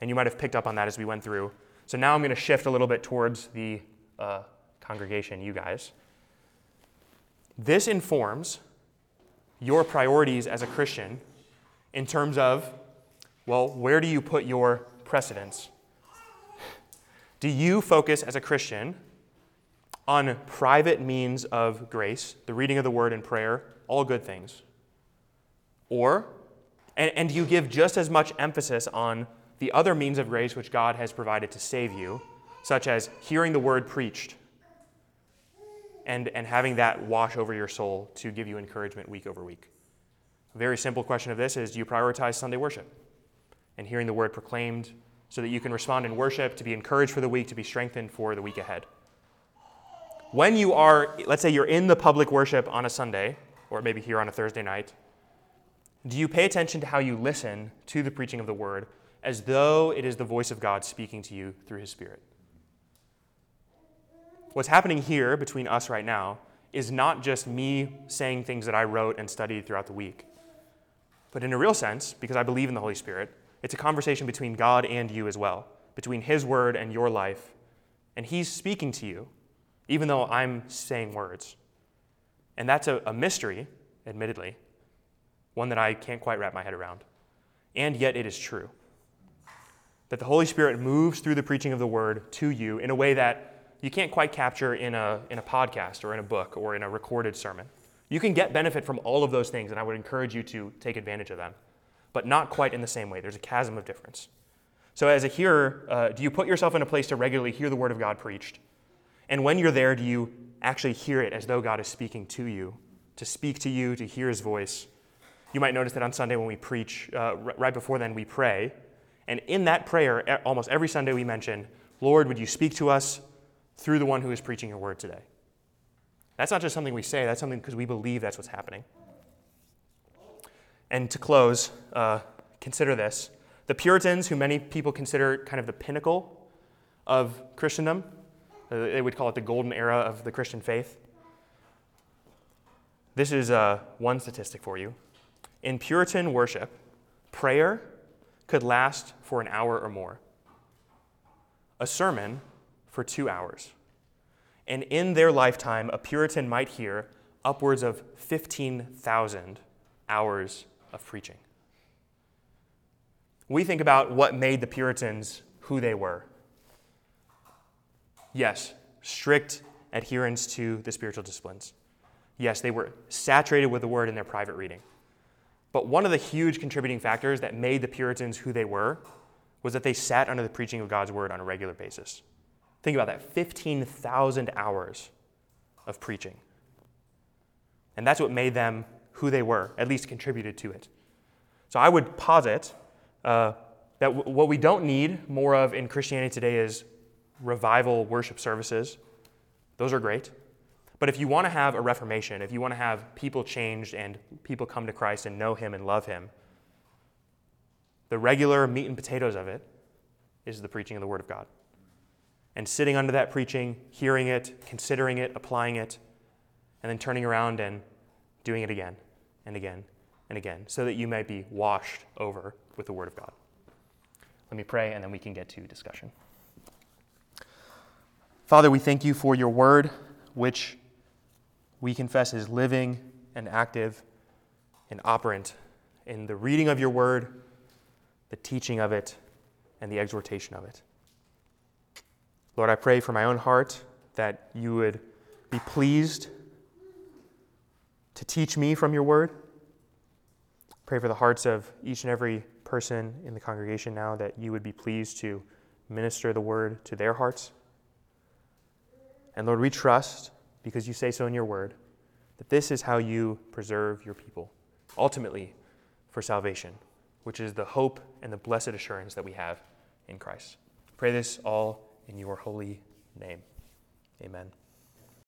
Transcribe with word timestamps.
and 0.00 0.10
you 0.10 0.14
might 0.14 0.26
have 0.26 0.36
picked 0.36 0.54
up 0.54 0.66
on 0.66 0.74
that 0.74 0.86
as 0.86 0.98
we 0.98 1.06
went 1.06 1.24
through. 1.24 1.50
So 1.86 1.96
now 1.96 2.14
I'm 2.14 2.20
going 2.20 2.30
to 2.30 2.36
shift 2.36 2.66
a 2.66 2.70
little 2.70 2.88
bit 2.88 3.04
towards 3.04 3.46
the 3.48 3.80
uh, 4.18 4.42
congregation, 4.80 5.40
you 5.40 5.52
guys. 5.52 5.92
This 7.56 7.86
informs 7.86 8.58
your 9.60 9.84
priorities 9.84 10.48
as 10.48 10.62
a 10.62 10.66
Christian 10.66 11.20
in 11.94 12.04
terms 12.04 12.38
of, 12.38 12.72
well, 13.46 13.68
where 13.68 14.00
do 14.00 14.08
you 14.08 14.20
put 14.20 14.44
your 14.44 14.88
precedence? 15.04 15.70
Do 17.38 17.48
you 17.48 17.80
focus 17.80 18.24
as 18.24 18.34
a 18.34 18.40
Christian 18.40 18.96
on 20.08 20.36
private 20.46 21.00
means 21.00 21.44
of 21.46 21.88
grace, 21.88 22.34
the 22.46 22.54
reading 22.54 22.78
of 22.78 22.84
the 22.84 22.90
word 22.90 23.12
and 23.12 23.22
prayer, 23.22 23.62
all 23.86 24.04
good 24.04 24.24
things? 24.24 24.62
Or, 25.88 26.26
and, 26.96 27.12
and 27.14 27.28
do 27.28 27.34
you 27.36 27.44
give 27.44 27.68
just 27.68 27.96
as 27.96 28.10
much 28.10 28.32
emphasis 28.38 28.88
on 28.88 29.28
the 29.58 29.72
other 29.72 29.94
means 29.94 30.18
of 30.18 30.28
grace 30.28 30.54
which 30.54 30.70
God 30.70 30.96
has 30.96 31.12
provided 31.12 31.50
to 31.52 31.58
save 31.58 31.92
you, 31.92 32.20
such 32.62 32.86
as 32.86 33.10
hearing 33.20 33.52
the 33.52 33.58
word 33.58 33.86
preached, 33.86 34.34
and, 36.04 36.28
and 36.28 36.46
having 36.46 36.76
that 36.76 37.02
wash 37.02 37.36
over 37.36 37.52
your 37.52 37.68
soul 37.68 38.10
to 38.14 38.30
give 38.30 38.46
you 38.46 38.58
encouragement 38.58 39.08
week 39.08 39.26
over 39.26 39.42
week. 39.42 39.70
A 40.54 40.58
very 40.58 40.78
simple 40.78 41.02
question 41.02 41.32
of 41.32 41.38
this 41.38 41.56
is 41.56 41.72
do 41.72 41.78
you 41.78 41.84
prioritize 41.84 42.34
Sunday 42.36 42.56
worship 42.56 42.86
and 43.76 43.86
hearing 43.86 44.06
the 44.06 44.12
word 44.12 44.32
proclaimed 44.32 44.92
so 45.28 45.42
that 45.42 45.48
you 45.48 45.60
can 45.60 45.72
respond 45.72 46.06
in 46.06 46.16
worship, 46.16 46.56
to 46.56 46.64
be 46.64 46.72
encouraged 46.72 47.12
for 47.12 47.20
the 47.20 47.28
week, 47.28 47.48
to 47.48 47.54
be 47.54 47.62
strengthened 47.62 48.10
for 48.10 48.34
the 48.34 48.42
week 48.42 48.58
ahead? 48.58 48.86
When 50.30 50.56
you 50.56 50.72
are, 50.72 51.16
let's 51.26 51.42
say 51.42 51.50
you're 51.50 51.64
in 51.66 51.88
the 51.88 51.96
public 51.96 52.30
worship 52.30 52.72
on 52.72 52.86
a 52.86 52.90
Sunday, 52.90 53.36
or 53.70 53.82
maybe 53.82 54.00
here 54.00 54.20
on 54.20 54.28
a 54.28 54.32
Thursday 54.32 54.62
night, 54.62 54.92
do 56.06 56.16
you 56.16 56.28
pay 56.28 56.44
attention 56.44 56.80
to 56.80 56.86
how 56.86 56.98
you 56.98 57.16
listen 57.16 57.72
to 57.86 58.02
the 58.02 58.10
preaching 58.10 58.38
of 58.38 58.46
the 58.46 58.54
word 58.54 58.86
as 59.26 59.42
though 59.42 59.90
it 59.90 60.04
is 60.04 60.16
the 60.16 60.24
voice 60.24 60.52
of 60.52 60.60
God 60.60 60.84
speaking 60.84 61.20
to 61.22 61.34
you 61.34 61.52
through 61.66 61.80
his 61.80 61.90
Spirit? 61.90 62.22
What's 64.52 64.68
happening 64.68 65.02
here 65.02 65.36
between 65.36 65.66
us 65.66 65.90
right 65.90 66.04
now 66.04 66.38
is 66.72 66.92
not 66.92 67.22
just 67.24 67.46
me 67.46 67.92
saying 68.06 68.44
things 68.44 68.64
that 68.66 68.74
I 68.74 68.84
wrote 68.84 69.18
and 69.18 69.28
studied 69.28 69.66
throughout 69.66 69.86
the 69.86 69.92
week, 69.92 70.24
but 71.32 71.42
in 71.42 71.52
a 71.52 71.58
real 71.58 71.74
sense, 71.74 72.14
because 72.14 72.36
I 72.36 72.44
believe 72.44 72.68
in 72.68 72.74
the 72.74 72.80
Holy 72.80 72.94
Spirit, 72.94 73.30
it's 73.64 73.74
a 73.74 73.76
conversation 73.76 74.26
between 74.28 74.54
God 74.54 74.86
and 74.86 75.10
you 75.10 75.26
as 75.26 75.36
well, 75.36 75.66
between 75.96 76.22
His 76.22 76.44
Word 76.44 76.76
and 76.76 76.92
your 76.92 77.10
life. 77.10 77.52
And 78.14 78.24
He's 78.24 78.50
speaking 78.50 78.92
to 78.92 79.06
you, 79.06 79.26
even 79.88 80.06
though 80.06 80.26
I'm 80.26 80.62
saying 80.68 81.12
words. 81.12 81.56
And 82.56 82.68
that's 82.68 82.86
a, 82.86 83.02
a 83.04 83.12
mystery, 83.12 83.66
admittedly, 84.06 84.56
one 85.54 85.68
that 85.70 85.78
I 85.78 85.94
can't 85.94 86.20
quite 86.20 86.38
wrap 86.38 86.54
my 86.54 86.62
head 86.62 86.74
around. 86.74 87.00
And 87.74 87.96
yet 87.96 88.16
it 88.16 88.24
is 88.24 88.38
true. 88.38 88.70
That 90.08 90.18
the 90.18 90.24
Holy 90.24 90.46
Spirit 90.46 90.78
moves 90.78 91.20
through 91.20 91.34
the 91.34 91.42
preaching 91.42 91.72
of 91.72 91.78
the 91.78 91.86
Word 91.86 92.30
to 92.32 92.48
you 92.48 92.78
in 92.78 92.90
a 92.90 92.94
way 92.94 93.14
that 93.14 93.74
you 93.80 93.90
can't 93.90 94.10
quite 94.10 94.32
capture 94.32 94.74
in 94.74 94.94
a, 94.94 95.20
in 95.30 95.38
a 95.38 95.42
podcast 95.42 96.04
or 96.04 96.14
in 96.14 96.20
a 96.20 96.22
book 96.22 96.56
or 96.56 96.76
in 96.76 96.82
a 96.82 96.88
recorded 96.88 97.36
sermon. 97.36 97.66
You 98.08 98.20
can 98.20 98.34
get 98.34 98.52
benefit 98.52 98.84
from 98.84 99.00
all 99.04 99.24
of 99.24 99.30
those 99.30 99.50
things, 99.50 99.70
and 99.70 99.80
I 99.80 99.82
would 99.82 99.96
encourage 99.96 100.34
you 100.34 100.42
to 100.44 100.72
take 100.80 100.96
advantage 100.96 101.30
of 101.30 101.36
them, 101.36 101.54
but 102.12 102.26
not 102.26 102.50
quite 102.50 102.72
in 102.72 102.80
the 102.80 102.86
same 102.86 103.10
way. 103.10 103.20
There's 103.20 103.36
a 103.36 103.40
chasm 103.40 103.76
of 103.76 103.84
difference. 103.84 104.28
So, 104.94 105.08
as 105.08 105.24
a 105.24 105.28
hearer, 105.28 105.86
uh, 105.90 106.08
do 106.10 106.22
you 106.22 106.30
put 106.30 106.46
yourself 106.46 106.74
in 106.74 106.82
a 106.82 106.86
place 106.86 107.08
to 107.08 107.16
regularly 107.16 107.52
hear 107.52 107.68
the 107.68 107.76
Word 107.76 107.90
of 107.90 107.98
God 107.98 108.18
preached? 108.18 108.60
And 109.28 109.42
when 109.42 109.58
you're 109.58 109.72
there, 109.72 109.94
do 109.96 110.04
you 110.04 110.32
actually 110.62 110.94
hear 110.94 111.20
it 111.20 111.32
as 111.32 111.46
though 111.46 111.60
God 111.60 111.80
is 111.80 111.88
speaking 111.88 112.26
to 112.26 112.44
you, 112.44 112.76
to 113.16 113.24
speak 113.24 113.58
to 113.60 113.68
you, 113.68 113.96
to 113.96 114.06
hear 114.06 114.28
His 114.28 114.40
voice? 114.40 114.86
You 115.52 115.60
might 115.60 115.74
notice 115.74 115.92
that 115.94 116.02
on 116.02 116.12
Sunday 116.12 116.36
when 116.36 116.46
we 116.46 116.56
preach, 116.56 117.10
uh, 117.14 117.36
right 117.36 117.74
before 117.74 117.98
then, 117.98 118.14
we 118.14 118.24
pray. 118.24 118.72
And 119.28 119.40
in 119.46 119.64
that 119.64 119.86
prayer, 119.86 120.40
almost 120.44 120.68
every 120.68 120.88
Sunday 120.88 121.12
we 121.12 121.24
mention, 121.24 121.66
Lord, 122.00 122.28
would 122.28 122.38
you 122.38 122.46
speak 122.46 122.74
to 122.76 122.88
us 122.88 123.20
through 123.76 123.98
the 123.98 124.06
one 124.06 124.22
who 124.22 124.30
is 124.30 124.40
preaching 124.40 124.68
your 124.68 124.78
word 124.78 124.98
today? 124.98 125.20
That's 126.36 126.50
not 126.50 126.60
just 126.60 126.74
something 126.74 126.94
we 126.94 127.02
say, 127.02 127.24
that's 127.24 127.40
something 127.40 127.58
because 127.58 127.74
we 127.74 127.86
believe 127.86 128.20
that's 128.20 128.36
what's 128.36 128.48
happening. 128.48 128.84
And 130.90 131.10
to 131.10 131.18
close, 131.18 131.70
uh, 131.92 132.20
consider 132.60 132.94
this. 132.94 133.30
The 133.66 133.74
Puritans, 133.74 134.28
who 134.28 134.36
many 134.36 134.58
people 134.58 134.92
consider 134.92 135.38
kind 135.38 135.58
of 135.58 135.66
the 135.66 135.72
pinnacle 135.72 136.48
of 137.06 137.42
Christendom, 137.56 138.04
uh, 138.70 138.76
they 138.76 139.02
would 139.02 139.16
call 139.16 139.28
it 139.28 139.34
the 139.34 139.40
golden 139.40 139.72
era 139.72 139.96
of 139.96 140.24
the 140.24 140.30
Christian 140.30 140.60
faith. 140.60 140.98
This 143.16 143.32
is 143.32 143.50
uh, 143.50 143.80
one 143.98 144.20
statistic 144.20 144.62
for 144.62 144.76
you. 144.76 144.94
In 145.62 145.78
Puritan 145.78 146.32
worship, 146.32 146.70
prayer 147.32 147.80
could 148.46 148.62
last 148.62 149.14
for 149.20 149.40
an 149.40 149.48
hour 149.48 149.78
or 149.78 149.88
more. 149.88 150.20
A 151.80 151.86
sermon 151.86 152.40
for 152.90 153.04
two 153.04 153.28
hours. 153.28 153.72
And 154.66 154.82
in 154.84 155.14
their 155.14 155.30
lifetime, 155.30 155.90
a 155.92 155.98
Puritan 155.98 156.48
might 156.48 156.70
hear 156.70 157.08
upwards 157.44 157.82
of 157.82 158.02
15,000 158.16 159.60
hours 160.08 160.64
of 160.92 161.04
preaching. 161.04 161.36
We 163.48 163.62
think 163.62 163.80
about 163.80 164.10
what 164.10 164.34
made 164.34 164.60
the 164.60 164.66
Puritans 164.66 165.42
who 165.60 165.80
they 165.80 165.94
were. 165.94 166.24
Yes, 168.32 168.74
strict 169.02 169.62
adherence 169.92 170.46
to 170.54 170.78
the 170.78 170.90
spiritual 170.90 171.22
disciplines. 171.22 171.72
Yes, 172.38 172.60
they 172.60 172.70
were 172.70 172.92
saturated 173.08 173.66
with 173.66 173.82
the 173.82 173.88
word 173.88 174.08
in 174.08 174.14
their 174.14 174.24
private 174.24 174.54
reading. 174.54 174.80
But 175.76 175.88
one 175.88 176.06
of 176.06 176.10
the 176.10 176.16
huge 176.16 176.58
contributing 176.58 176.98
factors 176.98 177.42
that 177.42 177.54
made 177.54 177.82
the 177.82 177.88
Puritans 177.88 178.38
who 178.38 178.50
they 178.50 178.64
were 178.64 178.96
was 179.62 179.74
that 179.74 179.82
they 179.82 179.92
sat 179.92 180.30
under 180.30 180.42
the 180.42 180.48
preaching 180.48 180.80
of 180.80 180.88
God's 180.88 181.12
word 181.12 181.30
on 181.30 181.38
a 181.38 181.44
regular 181.44 181.74
basis. 181.74 182.22
Think 182.82 182.94
about 182.94 183.08
that 183.08 183.20
15,000 183.20 184.50
hours 184.56 185.10
of 185.86 186.00
preaching. 186.00 186.38
And 187.94 188.06
that's 188.06 188.20
what 188.20 188.30
made 188.30 188.54
them 188.54 188.86
who 189.12 189.28
they 189.28 189.42
were, 189.42 189.72
at 189.76 189.86
least 189.86 190.08
contributed 190.08 190.56
to 190.56 190.70
it. 190.70 190.88
So 191.68 191.78
I 191.78 191.90
would 191.90 192.16
posit 192.16 192.74
uh, 193.22 193.52
that 193.98 194.16
w- 194.16 194.34
what 194.34 194.48
we 194.48 194.56
don't 194.56 194.84
need 194.84 195.28
more 195.28 195.54
of 195.54 195.74
in 195.74 195.88
Christianity 195.88 196.32
today 196.32 196.56
is 196.56 196.84
revival 197.42 198.06
worship 198.06 198.40
services. 198.40 198.96
Those 199.76 199.92
are 199.92 200.00
great. 200.00 200.30
But 200.98 201.08
if 201.08 201.18
you 201.20 201.28
want 201.28 201.44
to 201.44 201.50
have 201.50 201.74
a 201.74 201.80
reformation, 201.80 202.40
if 202.42 202.52
you 202.52 202.60
want 202.60 202.72
to 202.72 202.76
have 202.76 203.14
people 203.14 203.44
changed 203.44 203.94
and 203.94 204.18
people 204.42 204.66
come 204.66 204.86
to 204.86 204.92
Christ 204.92 205.26
and 205.26 205.38
know 205.38 205.54
Him 205.54 205.74
and 205.74 205.86
love 205.86 206.06
Him, 206.06 206.30
the 208.08 208.18
regular 208.18 208.66
meat 208.66 208.86
and 208.86 208.96
potatoes 208.96 209.34
of 209.34 209.48
it 209.48 209.66
is 210.46 210.62
the 210.62 210.68
preaching 210.68 210.96
of 210.96 211.00
the 211.00 211.06
Word 211.06 211.20
of 211.20 211.28
God 211.28 211.46
and 212.56 212.66
sitting 212.66 212.96
under 212.96 213.12
that 213.12 213.30
preaching, 213.30 213.76
hearing 213.90 214.28
it, 214.28 214.64
considering 214.66 215.18
it, 215.18 215.30
applying 215.36 215.76
it, 215.76 215.98
and 216.82 216.90
then 216.90 216.98
turning 216.98 217.24
around 217.24 217.60
and 217.60 217.82
doing 218.44 218.62
it 218.62 218.70
again 218.70 218.96
and 219.44 219.56
again 219.56 219.84
and 220.30 220.38
again, 220.38 220.64
so 220.66 220.84
that 220.84 220.94
you 220.94 221.06
might 221.06 221.28
be 221.28 221.44
washed 221.50 222.00
over 222.16 222.54
with 222.76 222.86
the 222.86 222.92
Word 222.92 223.08
of 223.08 223.14
God. 223.14 223.30
Let 224.50 224.56
me 224.56 224.64
pray, 224.64 224.94
and 224.94 225.04
then 225.04 225.10
we 225.10 225.18
can 225.18 225.34
get 225.34 225.48
to 225.50 225.60
discussion. 225.60 226.10
Father, 228.46 228.70
we 228.70 228.78
thank 228.78 229.04
you 229.04 229.12
for 229.12 229.34
your 229.34 229.50
Word, 229.50 229.90
which 230.34 230.78
we 231.80 231.94
confess 231.94 232.34
is 232.34 232.48
living 232.48 232.98
and 233.34 233.48
active 233.48 234.02
and 234.90 235.00
operant 235.04 235.54
in 236.06 236.26
the 236.26 236.36
reading 236.36 236.68
of 236.68 236.80
your 236.80 236.90
Word, 236.90 237.42
the 238.30 238.36
teaching 238.36 238.80
of 238.80 238.92
it, 238.92 239.16
and 239.80 239.90
the 239.90 239.98
exhortation 239.98 240.56
of 240.56 240.64
it. 240.64 240.82
Lord, 242.56 242.70
I 242.70 242.74
pray 242.74 243.00
for 243.00 243.12
my 243.12 243.24
own 243.24 243.36
heart 243.36 243.82
that 244.14 244.48
you 244.54 244.74
would 244.74 245.00
be 245.50 245.58
pleased 245.60 246.28
to 248.14 248.24
teach 248.24 248.56
me 248.56 248.74
from 248.74 248.94
your 248.94 249.02
word. 249.02 249.30
Pray 250.86 250.98
for 250.98 251.08
the 251.08 251.14
hearts 251.14 251.46
of 251.46 251.70
each 251.84 252.04
and 252.04 252.10
every 252.10 252.44
person 252.64 253.14
in 253.24 253.34
the 253.34 253.40
congregation 253.40 253.94
now 253.94 254.16
that 254.16 254.38
you 254.38 254.52
would 254.52 254.62
be 254.62 254.72
pleased 254.72 255.18
to 255.18 255.42
minister 255.88 256.32
the 256.32 256.40
word 256.40 256.84
to 256.86 256.96
their 256.96 257.12
hearts. 257.12 257.52
And 259.34 259.46
Lord, 259.46 259.60
we 259.60 259.68
trust, 259.68 260.30
because 260.66 260.88
you 260.88 260.92
say 260.92 261.12
so 261.12 261.26
in 261.26 261.32
your 261.32 261.44
word, 261.44 261.74
that 262.38 262.48
this 262.48 262.72
is 262.72 262.82
how 262.82 262.98
you 262.98 263.38
preserve 263.52 264.04
your 264.04 264.14
people, 264.14 264.50
ultimately 264.98 265.54
for 266.10 266.20
salvation, 266.20 266.72
which 267.22 267.38
is 267.38 267.54
the 267.54 267.64
hope 267.64 268.00
and 268.20 268.32
the 268.32 268.36
blessed 268.36 268.70
assurance 268.70 269.14
that 269.14 269.24
we 269.24 269.30
have 269.30 269.62
in 270.08 270.18
Christ. 270.18 270.56
Pray 270.96 271.12
this 271.12 271.38
all 271.44 271.88
in 272.08 272.18
your 272.18 272.34
holy 272.34 272.80
name. 273.16 273.38
Amen. 274.24 274.50